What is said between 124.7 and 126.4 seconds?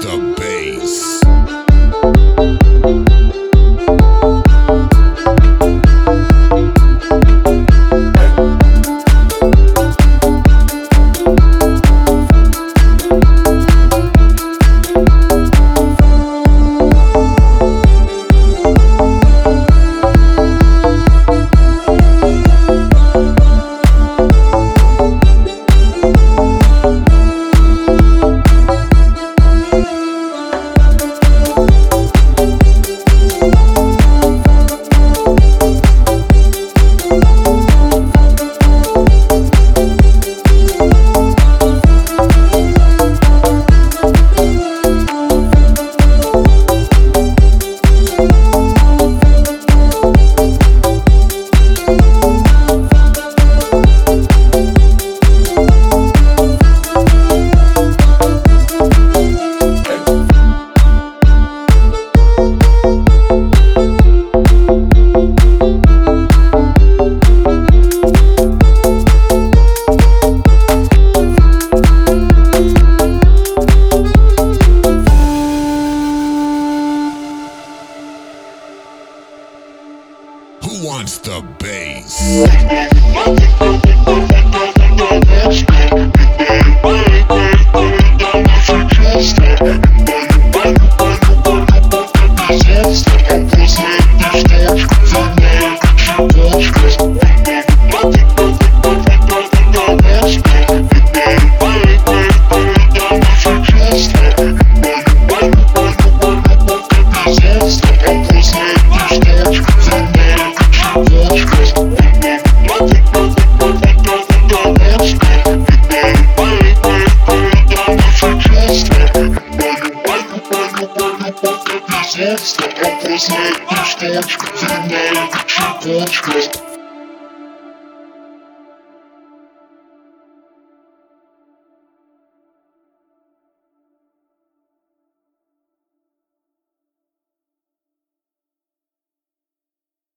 верная чекочка